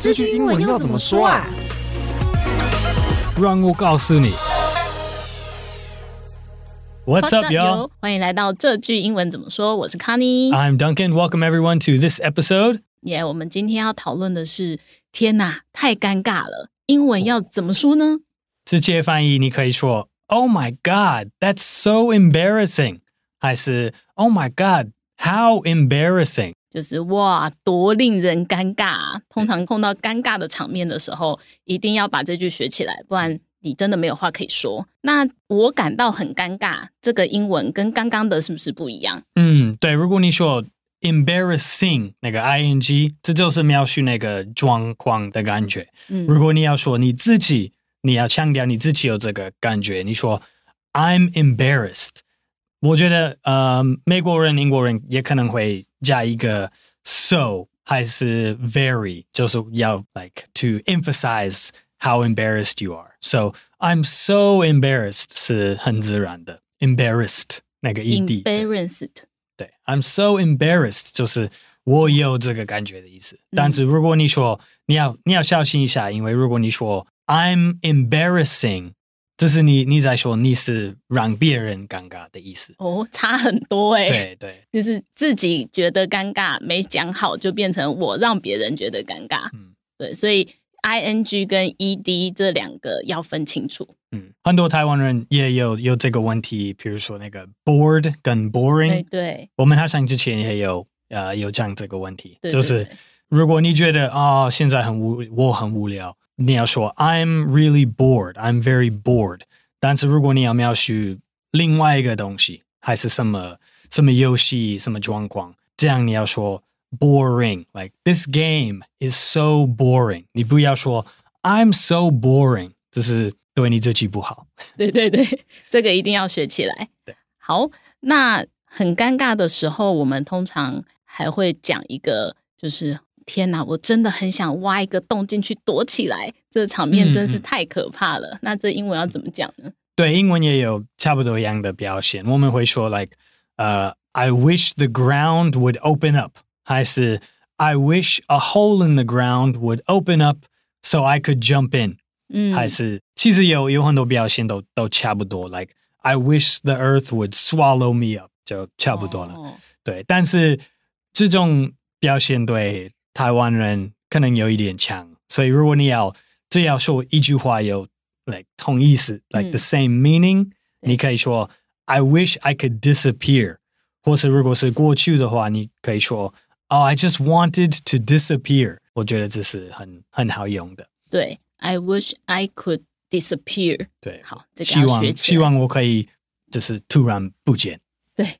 [0.00, 1.46] 这句英文要怎么说啊？
[3.40, 4.32] 让我告诉你。
[7.04, 7.90] What's up, y'all?
[8.00, 9.74] 欢迎来到这句英文怎么说？
[9.76, 11.12] 我是 Connie。I'm Duncan.
[11.12, 12.80] Welcome everyone to this episode.
[13.00, 14.78] Yeah, 我们今天要讨论的是，
[15.10, 16.68] 天哪，太尴尬了！
[16.86, 18.18] 英文要怎么说呢？
[18.64, 23.00] 直接翻译，你可以说 “Oh my God, that's so embarrassing”，
[23.40, 26.54] 还是 “Oh my God, how embarrassing”。
[26.69, 29.21] 就是哇，多令人尴尬啊！
[29.29, 34.87] 通常碰到尴尬的场面的时候，一定要把这句学起来，不然你真的没有话可以说。
[35.01, 39.23] 那我感到很尴尬，这个英文跟刚刚的是不是不一样？
[39.35, 39.93] 嗯，对。
[39.93, 40.63] 如果你说
[41.01, 45.87] embarrassing 那个 ing，这就是描述那个状况的感觉。
[46.09, 50.41] 嗯，如果你要说你自己，你要强调你自己有这个感觉，你说
[50.93, 52.19] I'm embarrassed。
[52.81, 56.70] 我觉得，呃，美国人、英国人也可能会加一个
[57.04, 61.70] so 还是 very，就是要 like to emphasize
[62.00, 63.12] how embarrassed you are.
[63.20, 69.08] So I'm so embarrassed 是很自然的，embarrassed 那个 ed。embarrassed
[69.56, 71.50] 对，I'm so embarrassed 就是
[71.84, 73.38] 我有这个感觉的意思。
[73.50, 78.92] 但是如果你说你要你要小心一下，因为如果你说 I'm embarrassing。
[79.37, 84.09] 这是你你在说你是让别人尴尬的意思哦，差很多哎、欸。
[84.09, 89.47] 对对，就是自己觉得尴尬没讲好，就变成我让别人觉得尴尬。
[89.53, 90.49] 嗯，对，所以
[90.81, 93.87] i n g 跟 e d 这两个要分清楚。
[94.11, 98.89] 嗯，很多台湾人也有有这个问题，比如说那个 bored 跟 boring。
[98.89, 102.87] 对对，我们好像之前也有呃有讲这个问题，对对对，就是
[103.29, 106.17] 如果你觉得啊、哦、现在很无我很无聊。
[106.39, 109.41] 你要说 I'm really bored, I'm very bored。
[109.79, 111.17] 但是如果你要描述
[111.51, 113.57] 另外一个东西，还是什么
[113.89, 116.63] 什么游戏、什么状况，这样你要说
[116.99, 117.65] boring。
[117.73, 120.25] Like this game is so boring。
[120.33, 121.05] 你不要说
[121.41, 124.45] I'm so boring，这是对你自己不好。
[124.77, 126.89] 对对对，这个一定要学起来。
[127.03, 127.69] 对，好，
[128.01, 132.99] 那很尴尬的时候，我们通常还会讲一个，就是。
[133.27, 138.29] 天哪，我真的很想挖一个洞进去躲起来，这个场面真是太可怕了。
[138.35, 139.69] 嗯、那这英文要怎么讲呢？
[139.95, 142.25] 对，英文也有差不多一样的表现。
[142.25, 143.17] 我们会说，like，
[143.57, 147.19] 呃、uh,，I wish the ground would open up，还是
[147.57, 150.45] I wish a hole in the ground would open up
[150.81, 151.97] so I could jump in，
[152.29, 159.33] 嗯，还是其实有有很多表现都都差不多，like I wish the earth would swallow me up，就差不多了。
[159.33, 160.57] 哦、对，但是
[161.11, 162.93] 这种表现对。
[163.17, 166.15] 台湾人可能有一点强，所以如果你要
[166.51, 167.87] 只要说一句话有
[168.25, 170.51] like 同意思、嗯、like the same meaning，
[170.81, 171.49] 你可以说
[171.85, 173.57] I wish I could disappear，
[174.03, 176.31] 或是如果是过去的话，你可以说
[176.67, 178.77] Oh I just wanted to disappear。
[178.93, 180.87] 我觉得这是很很好用的。
[181.09, 183.87] 对，I wish I could disappear。
[183.99, 185.11] 对，好，这个要学起来。
[185.11, 186.07] 希望希望我可以
[186.51, 187.79] 就是突然不见。
[188.15, 188.35] 对，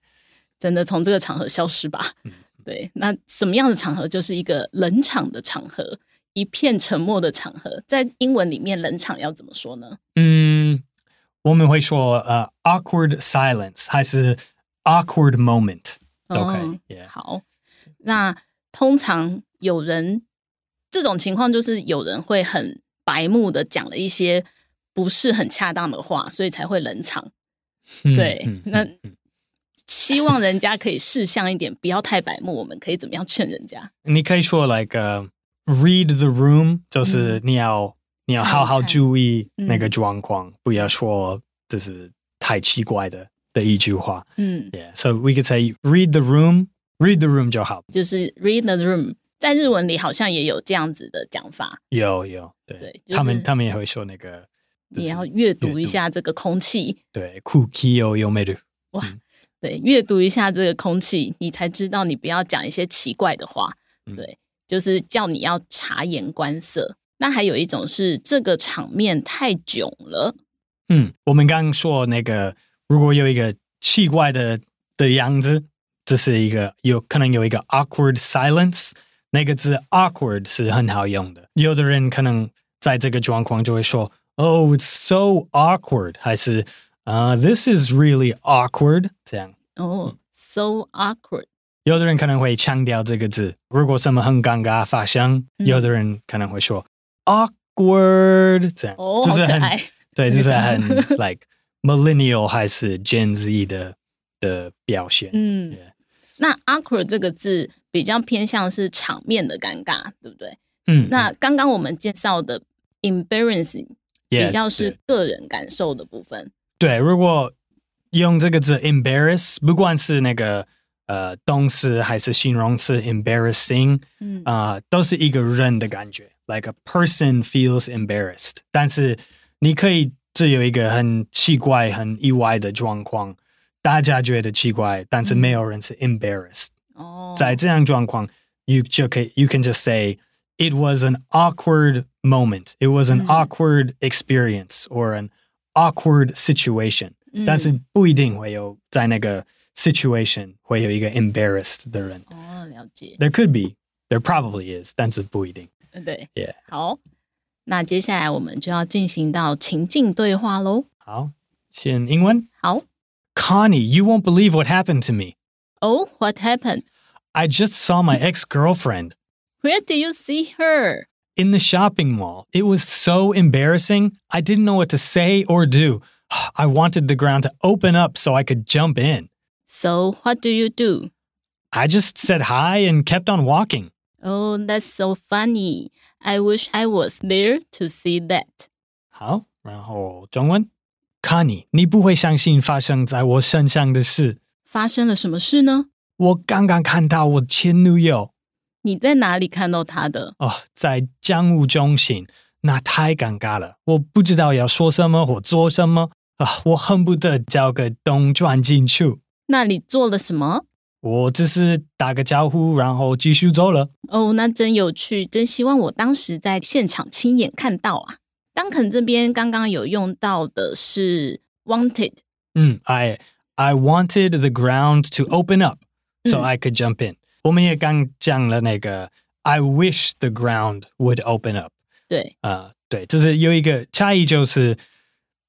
[0.60, 2.14] 真的从这个场合消失吧。
[2.26, 2.32] 嗯
[2.68, 5.98] 对，那什么样的场合就是一个冷场的场合，
[6.34, 7.82] 一片沉默的场合。
[7.88, 10.00] 在英文里面，冷场要怎么说呢？
[10.16, 10.84] 嗯，
[11.44, 14.36] 我们会说呃、uh,，awkward silence，还是
[14.84, 15.96] awkward moment
[16.28, 16.60] 都可以。
[16.60, 17.08] 嗯 yeah.
[17.08, 17.42] 好，
[18.00, 18.36] 那
[18.74, 20.24] 通常有人
[20.92, 24.44] 这种情况，就是有人会很白目的讲了一些
[24.94, 27.32] 不是很恰当的话，所以才会冷场。
[28.04, 28.86] 对，嗯、那。
[29.87, 32.55] 嗯希望人家可以识相一点，不要太白目。
[32.55, 33.91] 我们可以怎么样劝人家？
[34.05, 35.29] 你可以说，like、uh,
[35.67, 37.95] read the room，就是你要、嗯、
[38.27, 44.25] 你要好好注意那个状况，嗯、不要说这是太奇怪的的一句话。
[44.37, 47.83] 嗯，Yeah，so we could say read the room，read the room 就好。
[47.93, 51.81] 就是 read the room，在日文里好像也有这样子的讲法。
[51.89, 54.47] 有有，对，对就是、他们他们也会说那个，
[54.91, 56.99] 你要阅读一下这个空气。
[57.13, 58.59] 对，空気を読める。
[58.93, 59.05] 哇。
[59.05, 59.21] 嗯
[59.60, 63.74] 对，阅读一下这个空气，你才知道你不要讲一些奇怪的话。
[64.16, 64.38] 对，嗯、
[64.68, 66.96] 就是叫你要察言观色。
[67.18, 70.36] 那还有一种是这个场面太囧了。
[70.90, 72.56] 嗯，我们刚刚说那个，
[72.88, 74.60] 如果有一个奇怪的
[74.96, 75.64] 的样子，
[76.06, 78.92] 这是一个有可能有一个 awkward silence。
[79.32, 81.50] 那个字 awkward 是很好用的。
[81.56, 82.48] 有的人可能
[82.80, 86.64] 在这个状况就会说，Oh, it's so awkward，还是。
[87.08, 89.12] 啊、uh,，this is really awkward。
[89.24, 91.46] 这样哦、oh,，so awkward。
[91.86, 96.86] 有的人可能会强调这个字，如果什么很尴尬发生，嗯、有的人可能会说
[97.24, 98.70] awkward。
[98.76, 99.62] 这样，oh, 这是很
[100.14, 100.82] 对，这是很
[101.12, 101.46] like
[101.82, 103.96] millennial 还是 Gen Z 的
[104.42, 105.30] 的表现。
[105.32, 105.94] 嗯，yeah.
[106.40, 110.58] 那 awkward 这个字比较偏向是场面的尴尬，对不对？
[110.88, 112.62] 嗯，那刚刚我们介绍的
[113.02, 113.88] embarrassing
[114.28, 116.52] 比较是个人感受的部分。
[116.79, 117.53] 对，如果
[118.11, 120.67] 用这个字 embarrass，不管是那个
[121.07, 128.57] 呃动词还是形容词 embarrassing，嗯啊、呃，都是一个人的感觉，like a person feels embarrassed。
[128.71, 129.19] 但是
[129.61, 133.37] 你可以这有一个很奇怪、很意外的状况，
[133.81, 136.69] 大家觉得奇怪，但是没有人是 embarrassed。
[136.95, 138.29] 哦，在这样状况，
[138.67, 140.19] you 就可以，you can just say
[140.59, 145.31] it was an awkward moment, it was an awkward experience or an
[145.77, 147.13] awkward situation。
[147.47, 152.23] 但是不一定会有在那个 situation 会有一个 embarrassed 的人。
[152.29, 153.17] 哦，了解。
[153.19, 153.77] There could be,
[154.11, 155.67] there probably is，但是不一定。
[156.05, 156.55] 对，Yeah。
[156.69, 156.99] 好，
[157.65, 160.85] 那接下来我们就要进行到情境对话喽。
[160.99, 161.31] 好，
[161.71, 162.47] 先英文。
[162.61, 162.83] 好，
[163.35, 165.37] Connie, you won't believe what happened to me.
[165.81, 166.85] Oh, what happened?
[167.33, 169.13] I just saw my ex-girlfriend
[169.63, 171.07] Where did you see her?
[171.37, 172.47] in the shopping mall.
[172.53, 174.13] It was so embarrassing.
[174.31, 176.01] I didn't know what to say or do.
[176.57, 179.29] I wanted the ground to open up so I could jump in.
[179.67, 181.11] So, what do you do?
[181.73, 183.91] I just said hi and kept on walking.
[184.23, 185.91] Oh, that's so funny.
[186.23, 188.69] I wish I was there to see that.
[189.09, 190.69] 好，然后中文，
[191.23, 194.39] Connie，你不会相信发生在我身上的事。
[194.65, 195.87] 发生了什么事呢？
[196.17, 198.33] 我刚刚看到我前女友
[198.88, 200.34] 你在哪里看到他的？
[200.40, 202.26] 哦，在江务中心，
[202.62, 209.20] 那太尴尬了，我不知道要说什么或做什么啊，我恨不得找个洞钻进去。
[209.48, 210.64] 那你做了什么？
[211.02, 213.90] 我只是打个招呼，然后继续走了。
[214.08, 218.16] 哦，那真有趣，真希望我当时在现场亲眼看到啊。
[218.54, 222.14] 当肯这边刚刚有用到的是 wanted，
[222.56, 223.20] 嗯，I
[223.56, 225.80] I wanted the ground to open up
[226.24, 227.18] so I could jump in。
[227.48, 229.10] 我们也刚讲了那个
[229.44, 231.72] I wish the ground would open up。
[232.10, 234.78] 对，啊，对，这是有一个差异，就是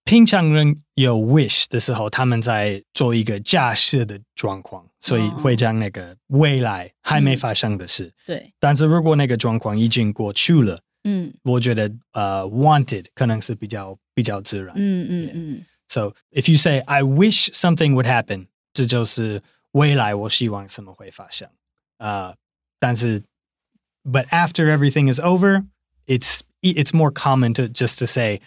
[0.04, 8.12] 平常人有 wish 的时候，他们在做一个假设的状况，所以会讲那个未来还没发生的事。
[8.24, 14.72] 对，但是如果那个状况已经过去了，嗯我觉得呃 wanted 可能是比较比较自然。
[14.76, 19.42] 嗯嗯嗯，So if you say I wish something would happen，这就是
[19.72, 21.48] 未来我希望什么会发生。
[21.97, 22.35] 呃，
[22.79, 23.23] 但是
[24.03, 25.65] but after everything is over,
[26.05, 28.41] it's it's more common to just to say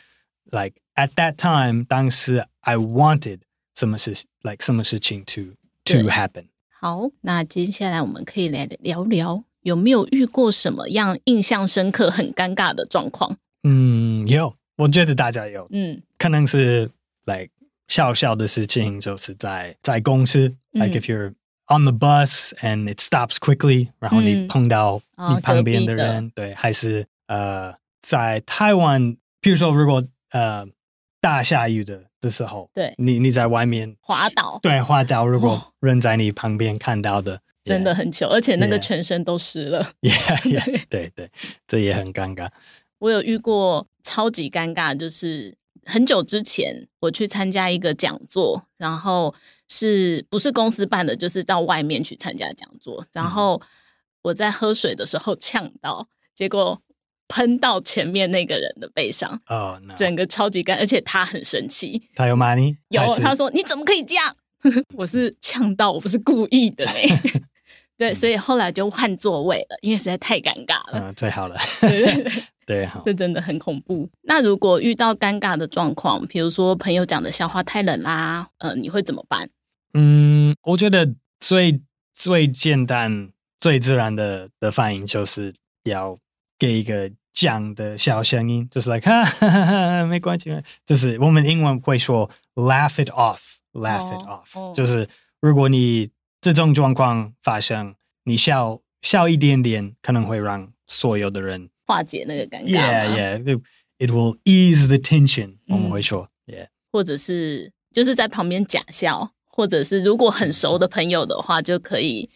[0.51, 3.41] like at that time 当时 I wanted
[3.75, 5.55] 什么事 like 什么事情 to
[5.85, 6.47] to 对 happen。
[6.79, 13.37] 好，那接下来我们可以来聊聊，有没有遇过什么样印象深刻、很尴尬的状况？
[13.63, 16.91] 嗯，有，我觉得大家有，嗯可能是
[17.25, 17.49] like
[17.89, 21.33] 小小的事情，就是在在公司、嗯 like if you're
[21.72, 24.48] on the bus and it stops quickly，然后你嗯。
[24.48, 25.96] 碰到哦你旁边隔壁的。
[25.96, 30.68] 的人，对，还是呃，在台湾，譬如说如果呃
[31.22, 32.94] 大下雨的的时候，对。
[32.98, 35.68] 你你在外面滑倒，对，滑倒，如果哦。
[35.80, 39.94] 人在你旁边看到的，真的很糗，而且那个 Yeah 全身都湿了。
[40.02, 41.30] yeah, yeah, 对对，
[41.68, 42.50] 这也很尴尬。
[43.00, 49.34] 我有遇过超级尴尬，就是很久之前我去参加一个讲座，然后
[49.72, 53.62] 是不是公司办的，就是到外面去参加讲座，然后
[54.22, 56.82] 我在喝水的时候呛到，结果
[57.30, 62.76] 喷到前面那个人的背上，哦、整个超级干，而且他很生气，他有骂你？
[62.90, 64.36] 有他说你怎么可以这样？
[64.94, 66.92] 我是呛到，我不是故意的呢。
[67.98, 70.94] 对，所以后来就换座位了，因为实在太尴尬了。
[70.94, 71.56] 嗯，最好了，
[72.66, 73.00] 对，好。
[73.06, 74.10] 这真的很恐怖。
[74.24, 79.48] 那如果遇到尴尬的状况，比如说朋友讲的笑话太冷啦，呃，你会怎么办？
[79.94, 81.82] 嗯，我觉得最
[82.14, 86.18] 最简单、最自然的的反应就是要
[86.58, 90.50] 给一个讲的小声音，就是 like 哈哈哈哈，没关系，
[90.86, 95.08] 就是我们英文会说 laugh it off，laugh it 哦 off，、哦就是
[95.40, 97.96] 如果你这种状况发生，
[98.26, 103.62] 你笑笑一点点，可能会让所有的人化解那个尴尬 Yeah, yeah, it
[103.98, 109.32] it will ease the tension，、嗯我们会说 yeah 或者是就是在旁边假笑，
[109.62, 112.28] 或者是如果很熟的朋友的话，就可以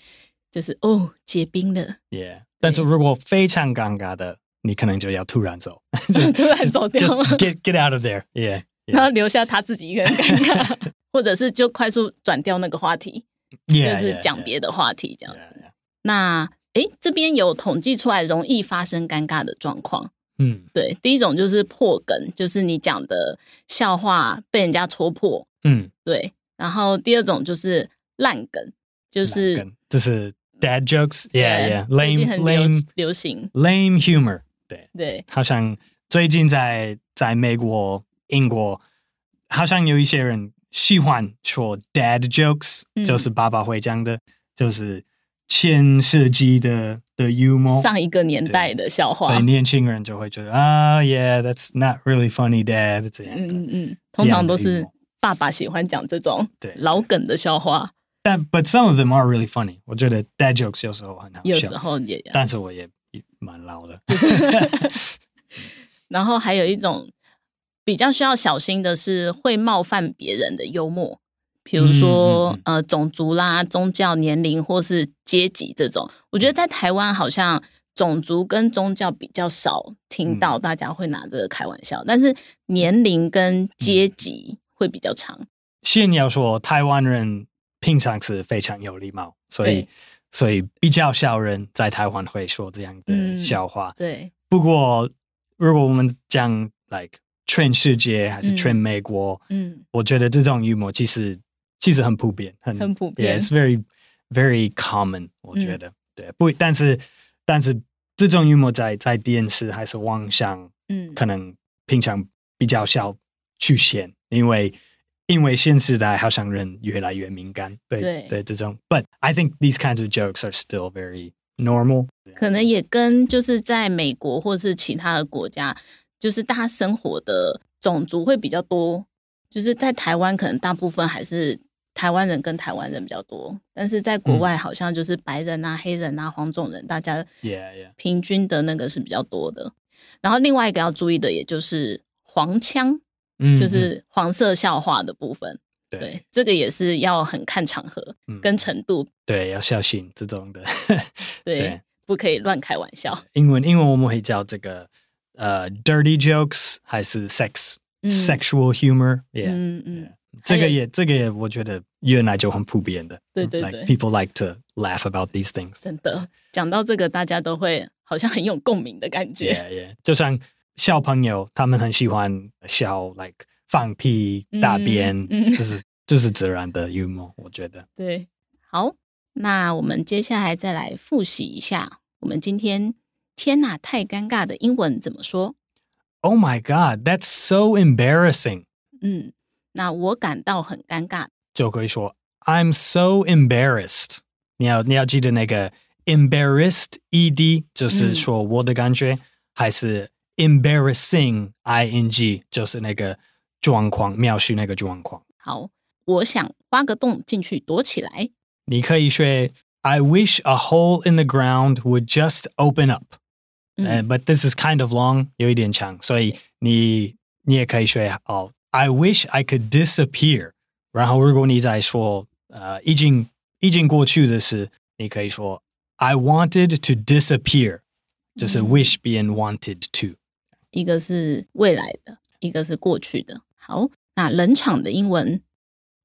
[0.51, 5.81] 就是哦结冰了，Yeah，但是如果非常尴尬的，你可能就要突然走，
[6.35, 8.25] 突然走掉 Just get get out of there.
[8.33, 13.25] Yeah, 然后留下他自己一个人尴尬， 或者是就快速转掉那个话题
[13.65, 15.61] ，yeah, 就是讲别的话题这样 yeah, 子。
[15.63, 15.71] yeah.
[16.03, 20.11] 那诶，这边有统计出来容易发生尴尬的状况。
[20.37, 25.47] 嗯对，第一种就是破梗，就是你讲的笑话被人家戳破。
[25.63, 28.71] 嗯，对，然后第二种就是烂梗，
[29.11, 35.77] 就是就是 dad jokes，yeah yeah，lame 很 lame 流行 lame humor，对对，好像
[36.09, 38.79] 最近在在美国、英国，
[39.49, 43.29] 好像有一些人喜欢说 dad jokes，、嗯、就是。
[43.29, 44.19] 爸爸会讲的，
[44.55, 45.03] 就是
[45.47, 49.13] 前世纪的的幽默，上一个年代的笑。
[49.13, 49.43] 话，所以。
[49.43, 54.85] 年轻人就会觉得啊、oh,，yeah，that's not really funny，dad，这样嗯嗯嗯，通常都是
[55.25, 57.89] 爸爸喜欢讲这种对老梗的笑话。
[58.21, 59.79] 但 but some of them are really funny。
[59.85, 62.87] 我觉得 dad jokes 有时候很好笑，有时候也，但是我也
[63.39, 63.99] 蛮老的。
[66.09, 67.09] 然后还有一种
[67.83, 71.19] 比较需要小心的是会冒犯别人的幽默，
[71.63, 76.07] 比如说、嗯嗯嗯、呃种族啦、宗教、年龄或是阶级这种。
[76.29, 77.63] 我觉得在台湾好像
[77.95, 82.35] 种族跟宗教比较少听到大家会拿这个开玩笑，嗯、但是
[82.67, 85.47] 年龄跟阶级会比较长。
[85.81, 87.47] 先要说台湾人。
[87.81, 89.87] 平常是非常有礼貌，所以
[90.31, 93.89] 所以比较少人在台湾会说这样的笑话。
[93.89, 95.07] 嗯、对，不过
[95.57, 101.37] 如果我们讲 like 全世界还是全美国，嗯，嗯我觉得这种幽默其实
[101.79, 103.83] 其实很普遍，很很普遍，yeah，it's very
[104.31, 105.29] very common。
[105.41, 106.99] 我觉得、嗯、对，不，但是
[107.45, 107.79] 但是
[108.17, 111.55] 这种幽默在在电视还是网上，嗯，可能
[111.85, 112.25] 平常
[112.57, 113.15] 比较少
[113.59, 114.73] 出现，因为。
[115.27, 122.05] 因为现时代好像人越来越敏感，对对，对这种，But I think these kinds of jokes are still very normal。
[122.35, 125.75] 可能也跟就是在美国或者是其他的国家，
[126.19, 129.03] 就是大家生活的种族会比较多。
[129.49, 131.59] 就是在台湾，可能大部分还是
[131.95, 137.25] 台湾人跟台湾人比较多，但是在国外好像就是白人啊、嗯、黑人啊、黄种人，大家
[137.95, 139.73] 平均的那个是比较多的。
[140.21, 143.01] 然后另外一个要注意的，也就是黄腔。
[143.39, 150.63] 嗯，就是黄色笑话的部分，对，对，这个也是要很看场合跟程度，嗯、对，要小心这种的，
[151.43, 151.81] 对，对。
[152.07, 153.19] 不可以乱开玩笑。
[153.33, 154.87] 英文，英文我们会叫这个
[155.37, 160.13] 呃，dirty jokes 还是 sex、嗯、sexual humor，yeah, 嗯嗯，
[160.43, 163.83] 这个也这个也我觉得原来就很普遍的，对对对。
[163.85, 165.81] people like to laugh about these things。
[165.81, 170.39] 真的，讲到这个，大家都会好像很有共鸣的感觉，yeah, yeah, 就像。
[170.75, 177.87] 小朋友他们很喜欢笑，like 放屁、大便，这、是这是自然的幽默，我觉得。
[177.95, 178.27] 对，
[178.69, 178.93] 好，
[179.33, 182.93] 那我们接下来再来复习一下，我们今天
[183.35, 185.55] 天哪，太尴尬的英文怎么说
[186.19, 188.65] ？Oh my God, that's so embarrassing。
[189.01, 189.31] 嗯，
[189.71, 194.17] 那我感到很尴尬，就可以说 I'm so embarrassed。
[194.57, 195.71] 你要你要记得那个
[196.03, 199.19] embarrassed ed，就是说我的感觉、嗯、
[199.53, 200.09] 还是。
[200.36, 203.18] Embarrassing ing 就是那个
[203.60, 205.22] 状况，描述那个状况。
[205.36, 205.68] 好，
[206.06, 208.30] 我想挖个洞进去躲起来。
[208.64, 209.24] 你可以说
[209.82, 213.16] I wish a hole in the ground would just open up。
[213.76, 220.52] 嗯，but this is kind of long，有一点长，所以你你也可以说哦，I wish I could disappear。
[220.92, 223.28] 然后如果你在说呃已经
[223.60, 225.62] 已经过去的事，你可以说
[225.96, 227.80] I wanted to disappear，
[228.36, 230.16] 就是 wish being wanted to。
[230.75, 233.41] 一个是未来的，一个是过去的。
[233.55, 235.41] 好，那冷场的英文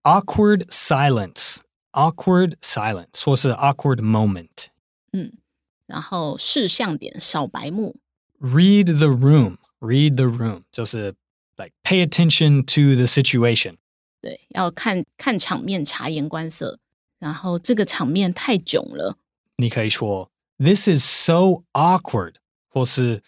[0.05, 4.69] ，awkward silence，awkward silence，或是 awkward moment。
[5.13, 5.33] 嗯，
[5.87, 7.97] 然后识相点小白目
[8.39, 11.17] ，read the room，read the room，就是
[11.57, 13.75] like pay attention to the situation。
[14.21, 16.79] 对，要看看场面，察言观色。
[17.19, 19.17] 然后这个场面太囧了，
[19.57, 22.35] 你可以说 This is so awkward，
[22.69, 23.25] 或是。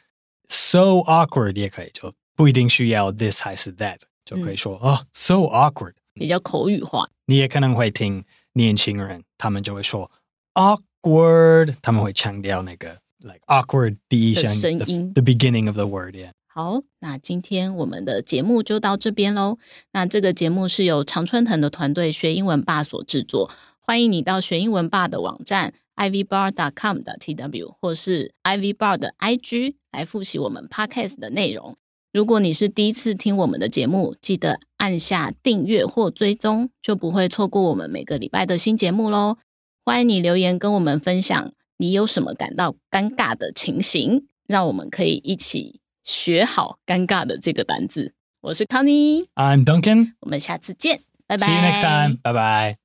[0.55, 7.09] So awkward 也可以，就不一定需要 this 还是 that，就可以说啊、嗯 oh,，so awkward，比较口语化。
[7.25, 10.11] 你也可能会听年轻人，他们就会说
[10.53, 16.33] awkward，他们会强调那个 like awkward 第一声音，the, the beginning of the word，yeah。
[16.47, 19.57] 好，那今天我们的节目就到这边喽。
[19.93, 25.73] 那这个节目是由常春藤的团队学英文吧所制作，欢迎你到学英文吧的网站。
[25.97, 31.77] ivbar.com 的 tw 或是 ivbar 的 IG 来复习我们 podcast 的内容。
[32.13, 39.39] 如果你是第一次听我们的节目，记得按下订阅或追踪，就不会错过我们每个礼拜的新节目喽。
[39.85, 48.13] 欢迎你留言跟我们分享你有什么感到尴尬的情形，让我们可以一起学好尴尬的这个单字。
[48.43, 51.47] 我是 Connie，I'm Duncan，我们下次见，拜拜。
[51.47, 52.82] See you next time，拜拜。